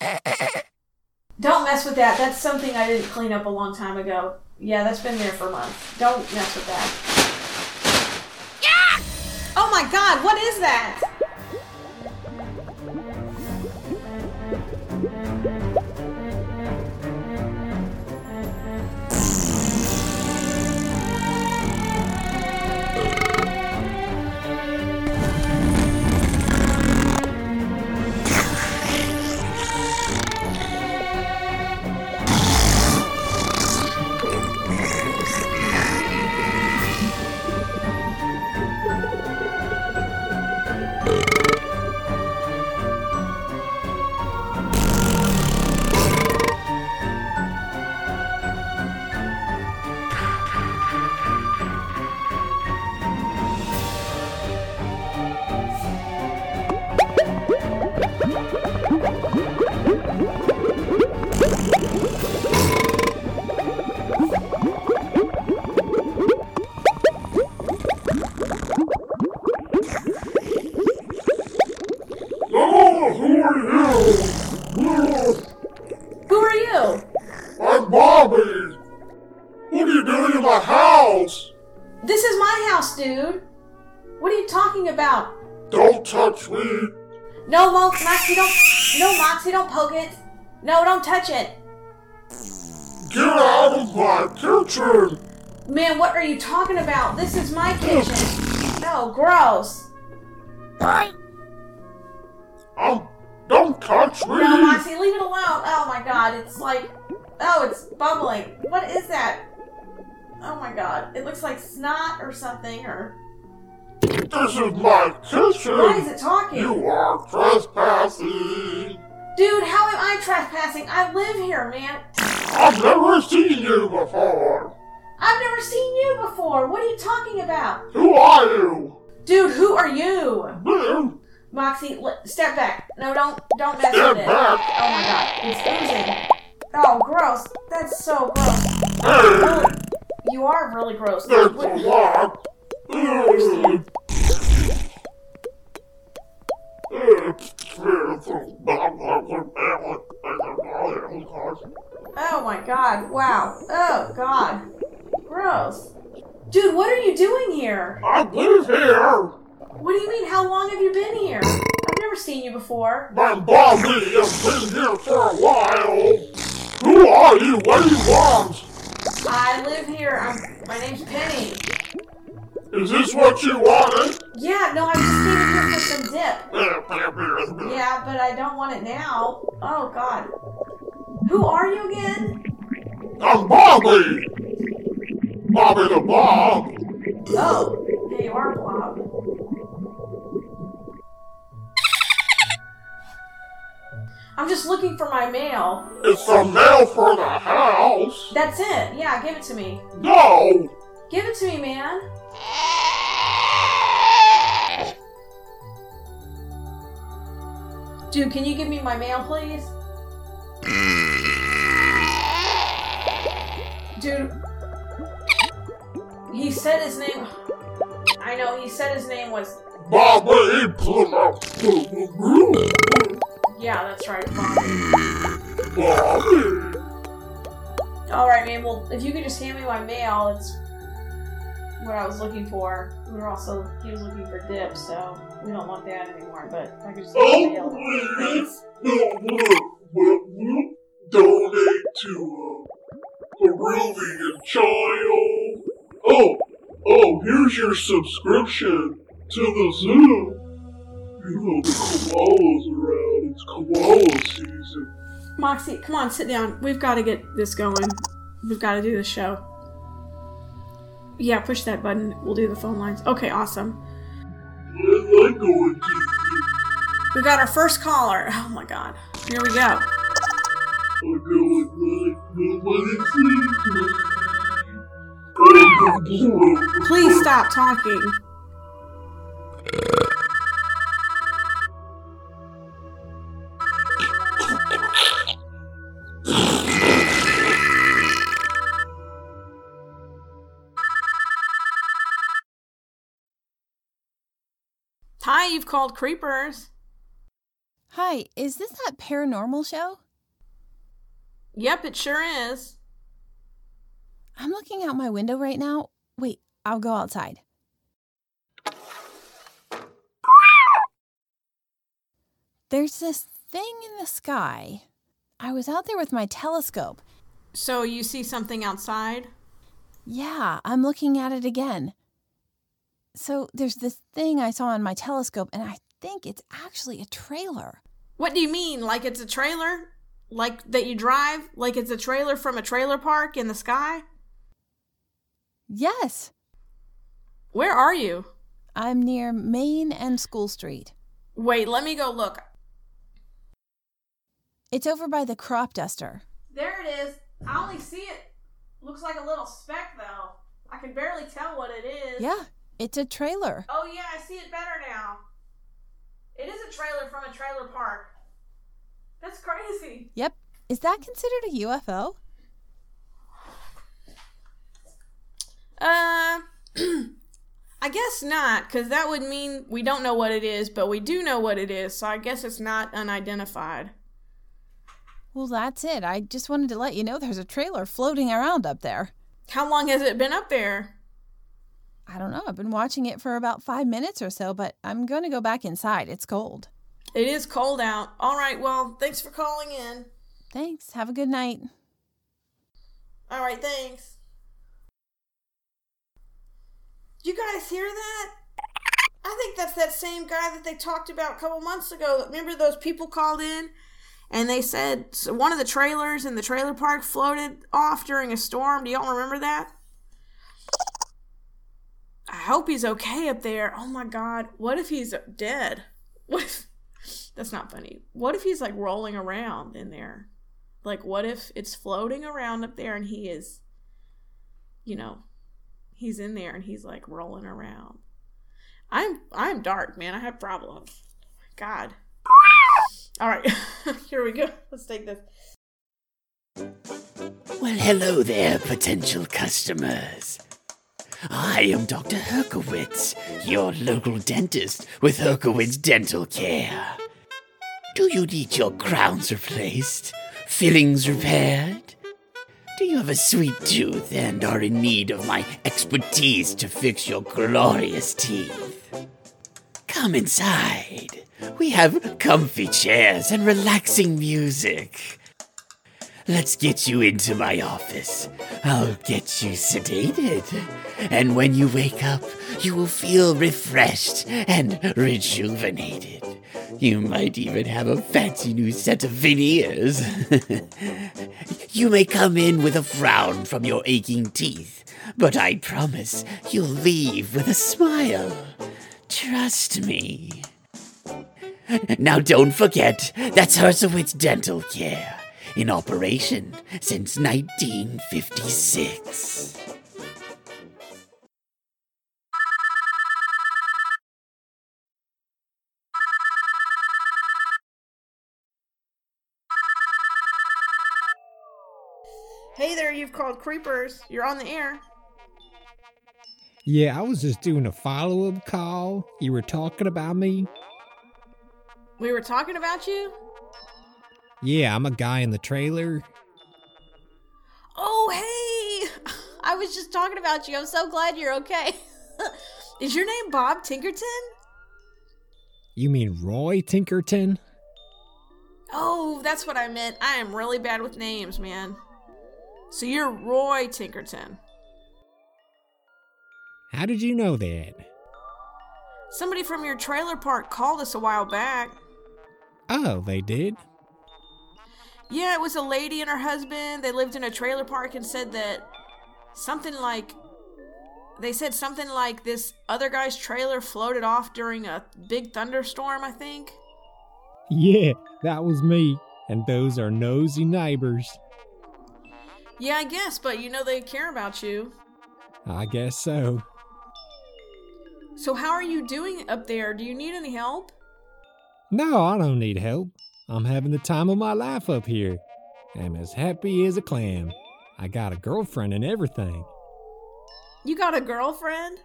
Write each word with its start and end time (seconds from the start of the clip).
Don't 1.40 1.64
mess 1.64 1.84
with 1.84 1.96
that. 1.96 2.18
That's 2.18 2.38
something 2.38 2.74
I 2.74 2.86
didn't 2.86 3.08
clean 3.08 3.32
up 3.32 3.46
a 3.46 3.48
long 3.48 3.74
time 3.74 3.96
ago. 3.96 4.36
Yeah, 4.58 4.84
that's 4.84 5.00
been 5.00 5.18
there 5.18 5.32
for 5.32 5.50
months. 5.50 5.98
Don't 5.98 6.22
mess 6.34 6.56
with 6.56 6.66
that. 6.66 6.88
Yeah! 8.62 9.04
Oh 9.56 9.70
my 9.70 9.82
god, 9.90 10.24
what 10.24 10.38
is 10.38 10.60
that? 10.60 11.05
Moxie, 88.28 88.34
don't. 88.34 88.98
No, 88.98 89.18
Moxie, 89.18 89.50
don't 89.52 89.70
poke 89.70 89.92
it. 89.92 90.10
No, 90.62 90.84
don't 90.84 91.04
touch 91.04 91.30
it. 91.30 91.50
Get 93.10 93.22
out 93.22 93.78
of 93.78 93.94
my 93.94 94.28
kitchen. 94.34 95.18
Man, 95.68 95.98
what 95.98 96.16
are 96.16 96.24
you 96.24 96.38
talking 96.38 96.78
about? 96.78 97.16
This 97.16 97.36
is 97.36 97.52
my 97.52 97.76
kitchen. 97.78 98.80
No, 98.80 99.12
gross. 99.14 99.90
Um, 102.76 103.08
don't 103.48 103.80
touch 103.80 104.26
me. 104.26 104.38
No, 104.38 104.60
Moxie, 104.60 104.96
leave 104.96 105.14
it 105.14 105.20
alone. 105.20 105.62
Oh 105.64 105.84
my 105.88 106.02
god, 106.04 106.34
it's 106.34 106.58
like. 106.58 106.90
Oh, 107.38 107.68
it's 107.68 107.84
bubbling. 107.84 108.56
What 108.62 108.90
is 108.90 109.06
that? 109.08 109.44
Oh 110.42 110.56
my 110.56 110.72
god. 110.72 111.14
It 111.16 111.24
looks 111.24 111.42
like 111.42 111.60
snot 111.60 112.22
or 112.22 112.32
something, 112.32 112.84
or. 112.86 113.14
This 114.02 114.52
is 114.56 114.72
my 114.74 115.14
kitchen. 115.22 115.78
Why 115.78 115.98
is 115.98 116.08
it 116.08 116.18
talking? 116.18 116.58
You 116.60 116.86
are 116.86 117.26
trespassing. 117.28 118.98
Dude, 119.36 119.64
how 119.64 119.88
am 119.88 119.96
I 119.98 120.18
trespassing? 120.22 120.86
I 120.88 121.12
live 121.12 121.36
here, 121.36 121.70
man. 121.70 122.00
I've 122.18 122.82
never 122.82 123.20
seen 123.20 123.58
you 123.62 123.88
before. 123.88 124.74
I've 125.18 125.40
never 125.42 125.60
seen 125.62 125.96
you 125.96 126.18
before. 126.22 126.68
What 126.68 126.82
are 126.82 126.88
you 126.88 126.96
talking 126.98 127.40
about? 127.40 127.82
Who 127.92 128.14
are 128.14 128.44
you? 128.46 128.96
Dude, 129.24 129.52
who 129.52 129.74
are 129.76 129.88
you? 129.88 130.48
Man, 130.64 131.18
Moxie, 131.52 131.98
step 132.24 132.54
back. 132.56 132.88
No, 132.98 133.14
don't 133.14 133.40
don't 133.58 133.80
mess 133.80 133.92
Step 133.94 134.10
with 134.16 134.18
it. 134.22 134.26
back. 134.26 134.60
Oh 134.60 134.90
my 134.90 135.02
god, 135.02 135.40
it's 135.44 135.60
oozing. 135.82 136.14
Oh, 136.74 136.98
gross. 137.02 137.46
That's 137.70 138.04
so 138.04 138.30
gross. 138.34 138.62
hey, 139.02 139.38
Really, 139.40 139.74
you 140.30 140.44
are 140.44 140.74
really 140.74 140.94
gross. 140.94 141.26
a 141.28 141.48
lot. 141.48 142.46
Oh 152.18 152.42
my 152.44 152.60
god, 152.64 153.10
wow. 153.10 153.58
Oh 153.68 154.12
god. 154.16 154.62
Gross. 155.26 155.92
Dude, 156.50 156.74
what 156.74 156.90
are 156.90 157.02
you 157.02 157.16
doing 157.16 157.52
here? 157.52 158.00
I 158.04 158.22
live 158.22 158.66
here. 158.66 159.32
What 159.58 159.92
do 159.92 159.98
you 159.98 160.08
mean? 160.08 160.28
How 160.28 160.48
long 160.48 160.70
have 160.70 160.80
you 160.80 160.92
been 160.92 161.16
here? 161.16 161.40
I've 161.42 161.98
never 162.00 162.16
seen 162.16 162.44
you 162.44 162.52
before. 162.52 163.10
My 163.14 163.34
Bobby 163.34 163.88
has 164.14 164.44
been 164.44 164.74
here 164.74 164.96
for 164.96 165.30
a 165.30 165.34
while. 165.36 166.16
Who 166.84 167.08
are 167.08 167.38
you? 167.38 167.56
What 167.64 167.82
do 167.82 167.94
you 167.94 167.98
want? 168.10 168.64
I 169.28 169.62
live 169.66 169.86
here. 169.88 170.18
I'm, 170.22 170.38
my 170.68 170.78
name's 170.78 171.02
Penny. 171.02 171.54
Is 172.76 172.90
this 172.90 173.14
what 173.14 173.42
you 173.42 173.58
wanted? 173.58 174.22
Yeah, 174.36 174.72
no, 174.74 174.86
I 174.86 174.92
just 174.94 175.04
in 175.06 175.36
here 175.54 175.72
for 175.72 175.80
some 175.80 176.02
dip. 176.12 176.36
Yeah, 177.72 178.02
but 178.04 178.20
I 178.20 178.34
don't 178.36 178.56
want 178.56 178.76
it 178.76 178.82
now. 178.82 179.40
Oh 179.62 179.90
god. 179.94 180.28
Who 181.30 181.46
are 181.46 181.72
you 181.72 181.90
again? 181.90 182.44
I'm 183.20 183.48
Bobby. 183.48 184.26
Bobby 185.48 185.88
the 185.94 186.00
Bob. 186.06 186.72
Oh, 187.30 187.86
there 188.10 188.22
you 188.22 188.32
are, 188.32 188.54
Bob. 188.56 189.00
I'm 194.36 194.48
just 194.50 194.66
looking 194.66 194.98
for 194.98 195.08
my 195.08 195.30
mail. 195.30 195.90
It's 196.04 196.26
the 196.26 196.44
mail 196.44 196.84
for 196.84 197.16
the 197.16 197.26
house. 197.26 198.32
That's 198.34 198.60
it. 198.60 198.96
Yeah, 198.96 199.22
give 199.24 199.38
it 199.38 199.42
to 199.44 199.54
me. 199.54 199.80
No. 200.00 200.68
Give 201.10 201.24
it 201.24 201.36
to 201.36 201.46
me, 201.46 201.58
man. 201.58 202.00
Dude, 208.10 208.32
can 208.32 208.44
you 208.46 208.54
give 208.54 208.68
me 208.68 208.80
my 208.80 208.96
mail, 208.96 209.22
please? 209.24 209.66
Dude, 214.00 214.32
he 216.32 216.50
said 216.50 216.82
his 216.82 216.98
name. 216.98 217.26
I 218.20 218.36
know, 218.36 218.58
he 218.60 218.68
said 218.68 218.96
his 218.96 219.06
name 219.06 219.30
was. 219.30 219.58
Bobby 219.90 220.72
Plymouth. 220.78 221.62
Yeah, 223.58 223.82
that's 223.84 224.08
right, 224.08 224.26
Bobby. 224.34 224.66
Bobby. 225.76 226.78
Alright, 228.10 228.46
man, 228.46 228.62
well, 228.62 228.88
if 228.90 229.02
you 229.02 229.12
could 229.12 229.24
just 229.24 229.40
hand 229.42 229.58
me 229.58 229.64
my 229.66 229.84
mail, 229.84 230.28
it's 230.36 230.56
what 231.82 231.94
I 231.94 232.06
was 232.06 232.20
looking 232.20 232.46
for. 232.46 232.92
We 233.06 233.12
were 233.12 233.28
also, 233.28 233.70
he 233.84 233.90
was 233.90 234.02
looking 234.02 234.26
for 234.26 234.46
dip, 234.48 234.76
so 234.76 235.20
we 235.44 235.52
don't 235.52 235.68
want 235.68 235.84
that 235.86 236.08
anymore, 236.08 236.48
but 236.50 236.78
I 236.86 236.92
could 236.92 237.04
just 237.04 237.14
get 237.14 237.22
oh, 237.24 237.54
the. 237.54 237.60
Oh, 237.60 238.14
please. 238.16 238.62
No, 238.82 238.92
will, 239.22 239.60
will 239.92 240.20
you 240.36 240.76
donate 241.10 241.84
to 242.02 242.66
uh, 242.92 242.96
a 242.96 243.48
Peruvian 243.48 244.38
child? 244.44 245.62
Oh, 246.06 246.38
oh, 246.86 247.20
here's 247.20 247.56
your 247.56 247.74
subscription 247.74 249.00
to 249.30 249.40
the 249.40 249.74
zoo. 249.80 250.42
You 251.28 251.40
know 251.40 251.60
the 251.62 251.68
koalas 251.70 252.66
around. 252.72 253.32
It's 253.32 253.44
koala 253.44 254.24
season. 254.26 254.94
Moxie, 255.38 255.78
come 255.78 255.96
on, 255.96 256.10
sit 256.10 256.28
down. 256.28 256.60
We've 256.62 256.78
got 256.78 256.94
to 256.94 257.02
get 257.02 257.22
this 257.36 257.54
going. 257.54 257.88
We've 258.48 258.60
got 258.60 258.74
to 258.74 258.82
do 258.82 258.96
this 258.96 259.08
show. 259.08 259.44
Yeah, 261.18 261.40
push 261.40 261.62
that 261.62 261.82
button. 261.82 262.14
We'll 262.22 262.34
do 262.34 262.48
the 262.48 262.56
phone 262.56 262.78
lines. 262.78 263.02
Okay, 263.06 263.30
awesome. 263.30 263.82
We 267.14 267.22
got 267.22 267.38
our 267.38 267.46
first 267.46 267.80
caller. 267.80 268.28
Oh 268.32 268.48
my 268.50 268.64
god. 268.64 268.94
Here 269.28 269.40
we 269.42 269.48
go. 269.54 269.78
Please 276.86 277.20
stop 277.20 277.52
talking. 277.52 278.02
Hi, 295.46 295.52
you've 295.52 295.64
called 295.64 295.94
Creepers. 295.94 296.70
Hi, 297.90 298.24
is 298.34 298.56
this 298.56 298.72
that 298.84 298.98
paranormal 298.98 299.64
show? 299.64 300.00
Yep, 301.54 301.84
it 301.84 301.94
sure 301.94 302.20
is. 302.24 302.78
I'm 304.36 304.50
looking 304.50 304.82
out 304.82 304.96
my 304.96 305.08
window 305.08 305.36
right 305.36 305.56
now. 305.56 305.90
Wait, 306.18 306.40
I'll 306.64 306.80
go 306.80 306.94
outside. 306.94 307.38
There's 312.70 312.98
this 312.98 313.28
thing 313.48 313.74
in 313.84 314.00
the 314.00 314.06
sky. 314.08 314.82
I 315.38 315.52
was 315.52 315.68
out 315.68 315.86
there 315.86 315.96
with 315.96 316.12
my 316.12 316.26
telescope. 316.26 317.00
So 317.52 317.84
you 317.84 318.02
see 318.02 318.24
something 318.24 318.64
outside? 318.64 319.28
Yeah, 320.04 320.58
I'm 320.64 320.82
looking 320.82 321.16
at 321.16 321.30
it 321.30 321.44
again. 321.44 321.92
So 323.16 323.48
there's 323.54 323.76
this 323.76 323.98
thing 324.14 324.38
I 324.40 324.50
saw 324.50 324.66
on 324.66 324.82
my 324.82 324.94
telescope, 324.94 325.48
and 325.52 325.62
I 325.62 325.76
think 326.00 326.26
it's 326.26 326.42
actually 326.52 327.00
a 327.00 327.06
trailer. 327.06 327.80
What 328.18 328.34
do 328.34 328.40
you 328.40 328.50
mean? 328.52 328.82
Like 328.82 329.04
it's 329.04 329.20
a 329.20 329.26
trailer? 329.26 329.88
Like 330.30 330.70
that 330.70 330.86
you 330.86 330.94
drive? 330.94 331.48
Like 331.56 331.76
it's 331.76 331.90
a 331.90 331.96
trailer 331.96 332.36
from 332.36 332.58
a 332.58 332.62
trailer 332.62 332.98
park 332.98 333.36
in 333.36 333.48
the 333.48 333.54
sky? 333.54 334.02
Yes, 335.68 336.30
Where 337.50 337.72
are 337.72 337.94
you? 337.94 338.26
I'm 338.76 339.02
near 339.02 339.32
Main 339.32 339.90
and 339.90 340.20
School 340.20 340.46
Street. 340.46 340.92
Wait, 341.34 341.66
let 341.66 341.84
me 341.84 341.94
go 341.94 342.10
look. 342.10 342.38
It's 344.70 344.86
over 344.86 345.08
by 345.08 345.24
the 345.24 345.34
crop 345.36 345.72
duster. 345.72 346.22
There 346.54 346.82
it 346.82 347.08
is. 347.08 347.14
I 347.46 347.62
only 347.62 347.78
see 347.78 347.96
it. 348.02 348.32
Looks 348.82 349.02
like 349.02 349.18
a 349.18 349.24
little 349.24 349.46
speck 349.46 349.96
though. 349.98 350.32
I 350.70 350.78
can 350.78 350.92
barely 350.92 351.24
tell 351.32 351.56
what 351.56 351.70
it 351.70 351.86
is. 351.86 352.20
Yeah, 352.20 352.44
it's 352.78 352.96
a 352.96 353.04
trailer. 353.04 353.64
Oh 353.68 353.90
yeah, 353.92 354.04
I 354.14 354.18
see 354.20 354.34
it 354.34 354.50
better 354.50 354.82
now. 354.88 355.18
It 356.36 356.48
is 356.48 356.60
a 356.68 356.76
trailer 356.76 357.08
from 357.10 357.24
a 357.24 357.34
trailer 357.34 357.68
park. 357.68 358.08
That's 359.22 359.40
crazy. 359.40 360.10
Yep. 360.14 360.34
Is 360.68 360.80
that 360.80 361.00
considered 361.00 361.44
a 361.48 361.58
UFO? 361.60 362.14
Uh, 365.80 366.40
I 367.82 367.88
guess 367.90 368.22
not, 368.22 368.64
because 368.66 368.88
that 368.88 369.08
would 369.08 369.22
mean 369.22 369.64
we 369.68 369.82
don't 369.82 370.02
know 370.02 370.14
what 370.14 370.32
it 370.32 370.44
is, 370.44 370.70
but 370.70 370.88
we 370.88 371.00
do 371.00 371.22
know 371.22 371.38
what 371.38 371.58
it 371.58 371.70
is, 371.70 371.96
so 371.96 372.06
I 372.06 372.18
guess 372.18 372.44
it's 372.44 372.60
not 372.60 372.92
unidentified. 372.94 373.90
Well, 375.34 375.46
that's 375.46 375.84
it. 375.84 376.02
I 376.02 376.20
just 376.20 376.48
wanted 376.48 376.70
to 376.70 376.78
let 376.78 376.94
you 376.94 377.04
know 377.04 377.18
there's 377.18 377.38
a 377.38 377.44
trailer 377.44 377.84
floating 377.84 378.30
around 378.30 378.64
up 378.66 378.80
there. 378.80 379.10
How 379.50 379.68
long 379.68 379.88
has 379.88 380.00
it 380.02 380.18
been 380.18 380.32
up 380.32 380.48
there? 380.48 380.96
I 382.08 382.18
don't 382.18 382.30
know. 382.30 382.42
I've 382.46 382.56
been 382.56 382.70
watching 382.70 383.06
it 383.06 383.20
for 383.20 383.36
about 383.36 383.62
five 383.62 383.86
minutes 383.86 384.22
or 384.22 384.30
so, 384.30 384.54
but 384.54 384.76
I'm 384.84 385.06
going 385.06 385.22
to 385.24 385.28
go 385.28 385.40
back 385.40 385.64
inside. 385.64 386.08
It's 386.08 386.26
cold. 386.26 386.68
It 387.14 387.26
is 387.26 387.46
cold 387.46 387.80
out. 387.80 388.10
All 388.20 388.36
right, 388.36 388.60
well, 388.60 388.96
thanks 389.00 389.20
for 389.20 389.30
calling 389.30 389.70
in. 389.70 390.04
Thanks. 390.52 390.92
Have 390.92 391.08
a 391.08 391.12
good 391.12 391.28
night. 391.28 391.60
All 393.30 393.40
right, 393.40 393.60
thanks. 393.60 394.16
You 397.24 397.34
guys 397.36 397.68
hear 397.68 397.88
that? 397.88 398.34
I 399.24 399.36
think 399.40 399.56
that's 399.56 399.74
that 399.74 399.92
same 399.92 400.28
guy 400.28 400.50
that 400.54 400.62
they 400.62 400.74
talked 400.74 401.10
about 401.10 401.32
a 401.32 401.40
couple 401.40 401.60
months 401.60 401.90
ago. 401.90 402.24
Remember 402.26 402.54
those 402.54 402.76
people 402.76 403.08
called 403.08 403.40
in 403.40 403.70
and 404.30 404.48
they 404.48 404.62
said 404.62 405.06
so 405.12 405.32
one 405.32 405.52
of 405.52 405.58
the 405.58 405.64
trailers 405.64 406.24
in 406.24 406.36
the 406.36 406.42
trailer 406.42 406.74
park 406.74 407.02
floated 407.02 407.64
off 407.72 408.06
during 408.06 408.32
a 408.32 408.36
storm. 408.36 408.84
Do 408.84 408.90
y'all 408.90 409.12
remember 409.12 409.40
that? 409.40 409.72
I 412.36 412.40
hope 412.40 412.68
he's 412.68 412.84
okay 412.84 413.30
up 413.30 413.40
there. 413.40 413.72
Oh 413.74 413.86
my 413.86 414.04
god, 414.04 414.48
what 414.58 414.78
if 414.78 414.90
he's 414.90 415.14
dead? 415.34 415.82
What 416.26 416.42
if 416.42 416.66
That's 417.36 417.52
not 417.52 417.70
funny. 417.70 418.02
What 418.12 418.34
if 418.34 418.42
he's 418.42 418.60
like 418.60 418.74
rolling 418.74 419.14
around 419.14 419.76
in 419.76 419.90
there? 419.90 420.28
Like 420.82 421.04
what 421.04 421.24
if 421.24 421.52
it's 421.54 421.72
floating 421.72 422.24
around 422.24 422.64
up 422.64 422.76
there 422.76 422.96
and 422.96 423.06
he 423.06 423.28
is 423.28 423.60
you 424.84 424.96
know, 424.96 425.18
he's 425.94 426.18
in 426.18 426.34
there 426.34 426.54
and 426.54 426.64
he's 426.64 426.84
like 426.84 427.08
rolling 427.08 427.46
around. 427.46 427.98
I'm 428.90 429.20
I'm 429.32 429.62
dark, 429.62 429.96
man. 429.96 430.14
I 430.14 430.18
have 430.18 430.40
problems. 430.40 431.04
God. 431.54 431.94
All 433.20 433.28
right. 433.28 433.50
Here 434.10 434.24
we 434.24 434.32
go. 434.32 434.50
Let's 434.70 434.84
take 434.84 435.06
this. 435.06 435.20
Well, 436.56 437.76
hello 437.76 438.22
there, 438.22 438.58
potential 438.58 439.26
customers. 439.26 440.38
I 441.30 441.62
am 441.62 441.86
Dr. 441.86 442.16
Herkowitz, 442.16 443.14
your 443.46 443.72
local 443.72 444.18
dentist 444.18 444.86
with 445.00 445.18
Herkowitz 445.18 445.80
Dental 445.80 446.26
Care. 446.26 446.96
Do 447.94 448.08
you 448.12 448.26
need 448.26 448.56
your 448.56 448.72
crowns 448.72 449.32
replaced? 449.32 450.14
Fillings 450.46 451.08
repaired? 451.08 451.94
Do 452.78 452.84
you 452.84 452.98
have 452.98 453.08
a 453.08 453.14
sweet 453.14 453.58
tooth 453.60 454.12
and 454.12 454.44
are 454.44 454.60
in 454.60 454.80
need 454.82 455.10
of 455.10 455.26
my 455.26 455.44
expertise 455.64 456.54
to 456.56 456.68
fix 456.68 457.08
your 457.08 457.22
glorious 457.22 458.12
teeth? 458.12 459.08
Come 459.86 460.14
inside. 460.14 461.24
We 461.58 461.70
have 461.70 462.18
comfy 462.18 462.68
chairs 462.68 463.32
and 463.32 463.46
relaxing 463.46 464.18
music. 464.18 465.18
Let's 466.28 466.56
get 466.56 466.88
you 466.88 467.02
into 467.02 467.34
my 467.34 467.60
office. 467.60 468.28
I'll 468.64 468.94
get 469.04 469.42
you 469.42 469.52
sedated. 469.52 470.44
And 471.10 471.36
when 471.36 471.54
you 471.54 471.68
wake 471.68 472.02
up, 472.02 472.22
you 472.60 472.74
will 472.74 472.86
feel 472.86 473.36
refreshed 473.36 474.26
and 474.28 474.80
rejuvenated. 474.96 476.24
You 476.78 477.00
might 477.00 477.38
even 477.38 477.66
have 477.66 477.86
a 477.86 478.00
fancy 478.00 478.52
new 478.52 478.72
set 478.72 479.04
of 479.04 479.10
veneers. 479.10 480.02
you 481.72 481.88
may 481.90 482.04
come 482.04 482.36
in 482.36 482.62
with 482.62 482.76
a 482.76 482.82
frown 482.82 483.44
from 483.44 483.64
your 483.64 483.82
aching 483.86 484.26
teeth, 484.26 484.84
but 485.16 485.36
I 485.36 485.56
promise 485.56 486.24
you'll 486.50 486.66
leave 486.66 487.34
with 487.34 487.46
a 487.48 487.54
smile. 487.54 488.36
Trust 489.08 489.86
me. 489.86 490.42
Now 491.98 492.20
don't 492.20 492.52
forget, 492.52 493.12
that's 493.16 493.56
Herkowitz 493.56 494.16
Dental 494.16 494.62
Care, 494.62 495.18
in 495.56 495.70
operation 495.70 496.52
since 496.80 497.18
1956. 497.18 499.56
Hey 512.56 512.74
there, 512.74 512.92
you've 512.92 513.12
called 513.12 513.38
Creepers. 513.38 514.00
You're 514.08 514.24
on 514.24 514.38
the 514.38 514.48
air. 514.48 514.80
Yeah, 516.64 516.98
I 516.98 517.02
was 517.02 517.20
just 517.20 517.42
doing 517.42 517.66
a 517.66 517.72
follow 517.72 518.28
up 518.28 518.46
call. 518.46 519.06
You 519.20 519.32
were 519.32 519.42
talking 519.42 519.86
about 519.86 520.16
me? 520.16 520.46
We 521.98 522.12
were 522.12 522.22
talking 522.22 522.56
about 522.56 522.86
you? 522.86 523.12
Yeah, 524.42 524.74
I'm 524.74 524.86
a 524.86 524.90
guy 524.90 525.20
in 525.20 525.30
the 525.30 525.38
trailer. 525.38 526.02
Oh, 527.76 528.10
hey! 528.12 529.12
I 529.44 529.56
was 529.56 529.74
just 529.74 529.92
talking 529.92 530.18
about 530.18 530.48
you. 530.48 530.56
I'm 530.58 530.66
so 530.66 530.88
glad 530.90 531.16
you're 531.16 531.34
okay. 531.36 531.76
Is 532.80 532.94
your 532.94 533.06
name 533.06 533.30
Bob 533.30 533.58
Tinkerton? 533.58 534.02
You 535.74 535.90
mean 535.90 536.18
Roy 536.22 536.60
Tinkerton? 536.60 537.38
Oh, 538.72 539.20
that's 539.22 539.46
what 539.46 539.56
I 539.56 539.68
meant. 539.68 539.96
I 540.00 540.16
am 540.16 540.34
really 540.34 540.58
bad 540.58 540.82
with 540.82 540.96
names, 540.96 541.38
man. 541.38 541.76
So 542.70 542.86
you're 542.86 543.10
Roy 543.10 543.68
Tinkerton. 543.68 544.38
How 546.72 546.84
did 546.84 547.00
you 547.00 547.14
know 547.14 547.36
that? 547.36 547.74
Somebody 549.10 549.42
from 549.42 549.64
your 549.64 549.76
trailer 549.76 550.16
park 550.16 550.50
called 550.50 550.80
us 550.80 550.94
a 550.94 550.98
while 550.98 551.24
back. 551.24 551.70
Oh, 552.68 553.00
they 553.06 553.20
did? 553.20 553.56
Yeah, 555.10 555.34
it 555.34 555.40
was 555.40 555.56
a 555.56 555.62
lady 555.62 556.00
and 556.00 556.10
her 556.10 556.18
husband. 556.18 556.82
They 556.82 556.92
lived 556.92 557.16
in 557.16 557.24
a 557.24 557.30
trailer 557.30 557.64
park 557.64 557.94
and 557.94 558.04
said 558.04 558.32
that 558.32 558.68
something 559.34 559.74
like. 559.74 560.12
They 561.18 561.32
said 561.32 561.54
something 561.54 561.88
like 561.88 562.24
this 562.24 562.52
other 562.68 562.90
guy's 562.90 563.16
trailer 563.16 563.62
floated 563.62 564.04
off 564.04 564.34
during 564.34 564.66
a 564.66 564.84
big 565.08 565.32
thunderstorm, 565.32 566.04
I 566.04 566.10
think. 566.10 566.52
Yeah, 567.50 567.92
that 568.22 568.44
was 568.44 568.62
me. 568.62 568.98
And 569.28 569.46
those 569.46 569.78
are 569.78 569.90
nosy 569.90 570.44
neighbors. 570.44 571.08
Yeah, 572.58 572.74
I 572.74 572.84
guess, 572.84 573.18
but 573.18 573.40
you 573.40 573.50
know 573.50 573.64
they 573.64 573.80
care 573.80 574.10
about 574.10 574.42
you. 574.42 574.72
I 575.46 575.64
guess 575.66 575.96
so. 575.96 576.42
So, 578.16 578.34
how 578.34 578.50
are 578.50 578.62
you 578.62 578.86
doing 578.86 579.28
up 579.28 579.46
there? 579.46 579.74
Do 579.74 579.84
you 579.84 579.94
need 579.94 580.14
any 580.14 580.34
help? 580.34 580.72
No, 581.70 582.04
I 582.04 582.16
don't 582.16 582.38
need 582.38 582.58
help. 582.58 582.88
I'm 583.28 583.44
having 583.44 583.72
the 583.72 583.78
time 583.78 584.08
of 584.08 584.18
my 584.18 584.34
life 584.34 584.70
up 584.70 584.86
here. 584.86 585.18
I'm 585.74 585.96
as 585.96 586.12
happy 586.12 586.64
as 586.66 586.76
a 586.76 586.82
clam. 586.82 587.32
I 587.76 587.88
got 587.88 588.12
a 588.12 588.16
girlfriend 588.16 588.72
and 588.72 588.84
everything. 588.84 589.44
You 590.64 590.76
got 590.76 590.96
a 590.96 591.00
girlfriend? 591.00 591.78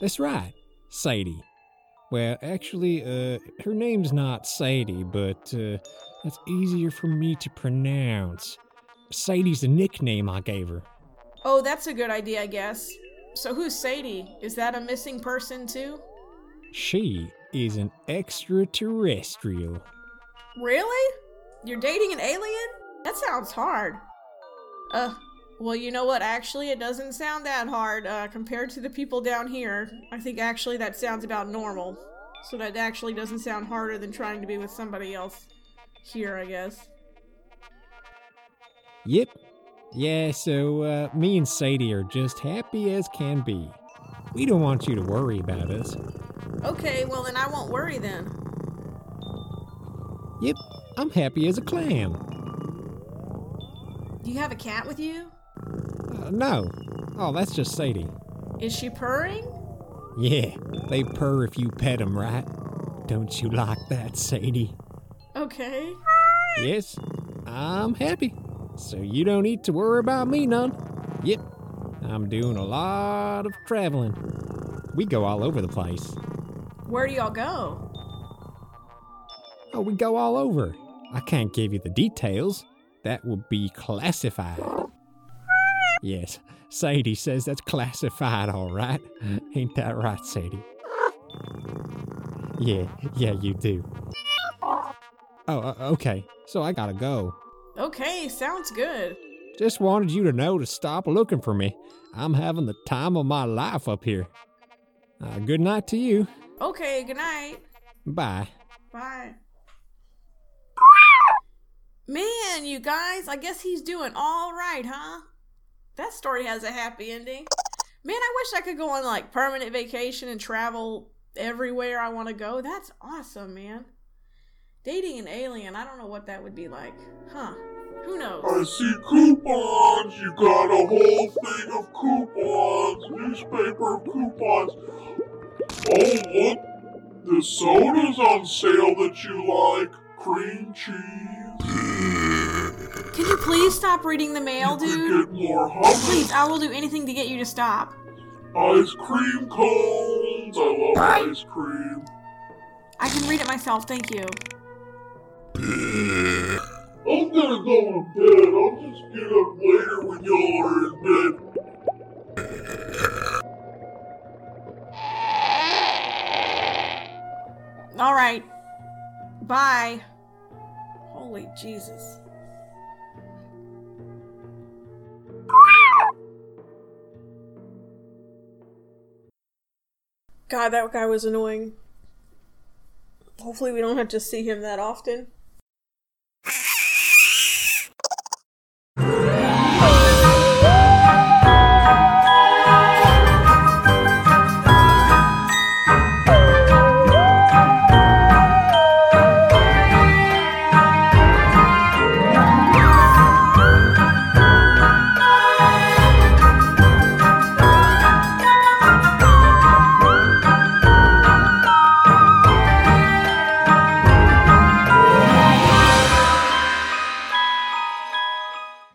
That's 0.00 0.20
right, 0.20 0.52
Sadie. 0.90 1.42
Well, 2.10 2.36
actually, 2.42 3.02
uh, 3.02 3.38
her 3.64 3.72
name's 3.72 4.12
not 4.12 4.46
Sadie, 4.46 5.02
but 5.02 5.52
uh, 5.54 5.78
that's 6.22 6.38
easier 6.46 6.90
for 6.90 7.06
me 7.06 7.34
to 7.36 7.48
pronounce. 7.48 8.58
Sadie's 9.10 9.62
the 9.62 9.68
nickname 9.68 10.28
I 10.28 10.42
gave 10.42 10.68
her. 10.68 10.82
Oh, 11.44 11.62
that's 11.62 11.86
a 11.86 11.94
good 11.94 12.10
idea, 12.10 12.42
I 12.42 12.46
guess. 12.46 12.90
So 13.34 13.54
who's 13.54 13.74
Sadie? 13.74 14.28
Is 14.42 14.54
that 14.56 14.74
a 14.74 14.80
missing 14.80 15.20
person 15.20 15.66
too? 15.66 15.98
She 16.72 17.30
is 17.54 17.78
an 17.78 17.90
extraterrestrial. 18.08 19.82
Really? 20.60 21.14
You're 21.64 21.80
dating 21.80 22.12
an 22.12 22.20
alien? 22.20 22.68
That 23.04 23.16
sounds 23.16 23.52
hard. 23.52 23.96
Uh, 24.92 25.14
well, 25.60 25.76
you 25.76 25.90
know 25.90 26.04
what? 26.04 26.22
Actually, 26.22 26.70
it 26.70 26.78
doesn't 26.78 27.12
sound 27.12 27.46
that 27.46 27.68
hard 27.68 28.06
uh, 28.06 28.28
compared 28.28 28.70
to 28.70 28.80
the 28.80 28.90
people 28.90 29.20
down 29.20 29.46
here. 29.46 29.90
I 30.10 30.18
think 30.18 30.38
actually 30.38 30.76
that 30.78 30.96
sounds 30.96 31.24
about 31.24 31.48
normal. 31.48 31.96
So 32.50 32.58
that 32.58 32.76
actually 32.76 33.14
doesn't 33.14 33.38
sound 33.38 33.66
harder 33.66 33.98
than 33.98 34.10
trying 34.10 34.40
to 34.40 34.46
be 34.46 34.58
with 34.58 34.70
somebody 34.70 35.14
else 35.14 35.46
here, 36.02 36.36
I 36.36 36.44
guess. 36.44 36.88
Yep. 39.06 39.28
Yeah, 39.94 40.32
so 40.32 40.82
uh, 40.82 41.08
me 41.14 41.38
and 41.38 41.46
Sadie 41.46 41.92
are 41.92 42.04
just 42.04 42.38
happy 42.38 42.92
as 42.94 43.08
can 43.14 43.42
be. 43.42 43.70
We 44.34 44.46
don't 44.46 44.62
want 44.62 44.88
you 44.88 44.94
to 44.96 45.02
worry 45.02 45.38
about 45.38 45.70
us. 45.70 45.96
Okay, 46.64 47.04
well 47.04 47.22
then 47.22 47.36
I 47.36 47.46
won't 47.48 47.70
worry 47.70 47.98
then. 47.98 48.51
I'm 50.96 51.10
happy 51.10 51.48
as 51.48 51.58
a 51.58 51.62
clam. 51.62 52.12
Do 54.22 54.30
you 54.30 54.38
have 54.38 54.52
a 54.52 54.56
cat 54.56 54.86
with 54.86 55.00
you? 55.00 55.30
Uh, 55.56 56.30
no. 56.30 56.70
Oh, 57.18 57.32
that's 57.32 57.54
just 57.54 57.74
Sadie. 57.74 58.06
Is 58.60 58.74
she 58.76 58.90
purring? 58.90 59.44
Yeah, 60.18 60.54
they 60.88 61.02
purr 61.04 61.44
if 61.44 61.58
you 61.58 61.70
pet 61.70 62.00
'em, 62.00 62.16
right? 62.16 62.44
Don't 63.06 63.42
you 63.42 63.48
like 63.48 63.78
that, 63.88 64.16
Sadie? 64.16 64.74
Okay. 65.34 65.92
Yes, 66.58 66.98
I'm 67.46 67.94
happy. 67.94 68.34
So 68.76 68.98
you 68.98 69.24
don't 69.24 69.42
need 69.42 69.64
to 69.64 69.72
worry 69.72 69.98
about 70.00 70.28
me 70.28 70.46
none. 70.46 70.72
Yep, 71.24 71.40
I'm 72.04 72.28
doing 72.28 72.56
a 72.56 72.64
lot 72.64 73.46
of 73.46 73.52
traveling. 73.66 74.14
We 74.94 75.06
go 75.06 75.24
all 75.24 75.42
over 75.42 75.60
the 75.62 75.68
place. 75.68 76.14
Where 76.86 77.06
do 77.06 77.14
y'all 77.14 77.30
go? 77.30 77.88
Oh, 79.74 79.80
we 79.80 79.94
go 79.94 80.16
all 80.16 80.36
over. 80.36 80.74
I 81.12 81.20
can't 81.20 81.52
give 81.52 81.72
you 81.72 81.78
the 81.78 81.90
details. 81.90 82.64
That 83.04 83.24
would 83.24 83.48
be 83.48 83.68
classified. 83.70 84.60
Yes, 86.02 86.38
Sadie 86.68 87.14
says 87.14 87.44
that's 87.44 87.60
classified, 87.60 88.48
all 88.48 88.72
right. 88.72 89.00
Ain't 89.54 89.74
that 89.76 89.96
right, 89.96 90.24
Sadie? 90.24 90.62
Yeah, 92.58 92.86
yeah, 93.16 93.32
you 93.32 93.54
do. 93.54 93.84
Oh, 95.48 95.60
uh, 95.60 95.74
okay. 95.80 96.24
So 96.46 96.62
I 96.62 96.72
gotta 96.72 96.92
go. 96.92 97.34
Okay, 97.76 98.28
sounds 98.28 98.70
good. 98.70 99.16
Just 99.58 99.80
wanted 99.80 100.10
you 100.10 100.22
to 100.24 100.32
know 100.32 100.58
to 100.58 100.66
stop 100.66 101.06
looking 101.06 101.40
for 101.40 101.54
me. 101.54 101.76
I'm 102.14 102.34
having 102.34 102.66
the 102.66 102.74
time 102.86 103.16
of 103.16 103.26
my 103.26 103.44
life 103.44 103.88
up 103.88 104.04
here. 104.04 104.28
Uh, 105.20 105.38
good 105.40 105.60
night 105.60 105.86
to 105.88 105.96
you. 105.96 106.26
Okay, 106.60 107.04
good 107.04 107.16
night. 107.16 107.58
Bye. 108.06 108.48
Bye. 108.92 109.34
Man, 112.06 112.64
you 112.64 112.80
guys, 112.80 113.28
I 113.28 113.36
guess 113.36 113.60
he's 113.60 113.80
doing 113.80 114.12
all 114.16 114.52
right, 114.52 114.84
huh? 114.84 115.20
That 115.96 116.12
story 116.12 116.44
has 116.44 116.64
a 116.64 116.72
happy 116.72 117.12
ending. 117.12 117.46
Man, 118.02 118.16
I 118.16 118.34
wish 118.34 118.60
I 118.60 118.60
could 118.60 118.76
go 118.76 118.90
on 118.90 119.04
like 119.04 119.30
permanent 119.30 119.72
vacation 119.72 120.28
and 120.28 120.40
travel 120.40 121.12
everywhere 121.36 122.00
I 122.00 122.08
want 122.08 122.26
to 122.26 122.34
go. 122.34 122.60
That's 122.60 122.90
awesome, 123.00 123.54
man. 123.54 123.84
Dating 124.82 125.20
an 125.20 125.28
alien, 125.28 125.76
I 125.76 125.84
don't 125.84 125.98
know 125.98 126.08
what 126.08 126.26
that 126.26 126.42
would 126.42 126.56
be 126.56 126.66
like. 126.66 126.94
Huh. 127.32 127.54
Who 128.04 128.18
knows? 128.18 128.44
I 128.48 128.64
see 128.64 128.94
coupons. 129.08 130.20
You 130.20 130.34
got 130.34 130.72
a 130.72 130.86
whole 130.86 131.30
thing 131.30 131.72
of 131.72 131.92
coupons, 131.92 133.04
newspaper 133.10 134.00
coupons. 134.00 134.72
Oh, 135.88 136.22
look. 136.34 136.58
The 137.24 137.40
soda's 137.40 138.18
on 138.18 138.44
sale 138.44 138.96
that 138.96 139.22
you 139.22 139.46
like. 139.46 139.92
Cream 140.18 140.74
cheese. 140.74 141.41
Please 143.72 143.78
stop 143.78 144.04
reading 144.04 144.34
the 144.34 144.40
mail, 144.42 144.76
dude? 144.76 145.30
Please, 145.32 146.30
I 146.30 146.44
will 146.44 146.58
do 146.58 146.70
anything 146.70 147.06
to 147.06 147.12
get 147.14 147.28
you 147.28 147.38
to 147.38 147.46
stop. 147.46 147.94
Ice 148.54 148.92
cream 148.92 149.48
cones. 149.48 150.58
I 150.58 150.60
love 150.60 150.98
ice 150.98 151.46
cream. 151.50 152.04
I 153.00 153.08
can 153.08 153.26
read 153.26 153.40
it 153.40 153.48
myself, 153.48 153.88
thank 153.88 154.14
you. 154.14 154.26
I'm 155.56 157.30
gonna 157.32 157.64
go 157.64 157.80
to 157.94 158.04
bed. 158.14 158.52
I'll 158.52 158.76
just 158.82 159.02
get 159.14 159.32
up 159.32 159.56
later 159.58 160.02
when 160.02 160.22
y'all 160.22 160.64
are 160.66 160.84
in 160.84 160.92
bed. 161.02 161.32
Alright. 167.98 168.44
Bye. 169.46 170.02
Holy 171.14 171.48
Jesus. 171.58 172.18
God, 180.52 180.68
that 180.68 180.92
guy 180.92 181.06
was 181.06 181.24
annoying. 181.24 181.72
Hopefully, 183.40 183.72
we 183.72 183.80
don't 183.80 183.96
have 183.96 184.08
to 184.08 184.20
see 184.20 184.46
him 184.46 184.60
that 184.60 184.78
often. 184.78 185.28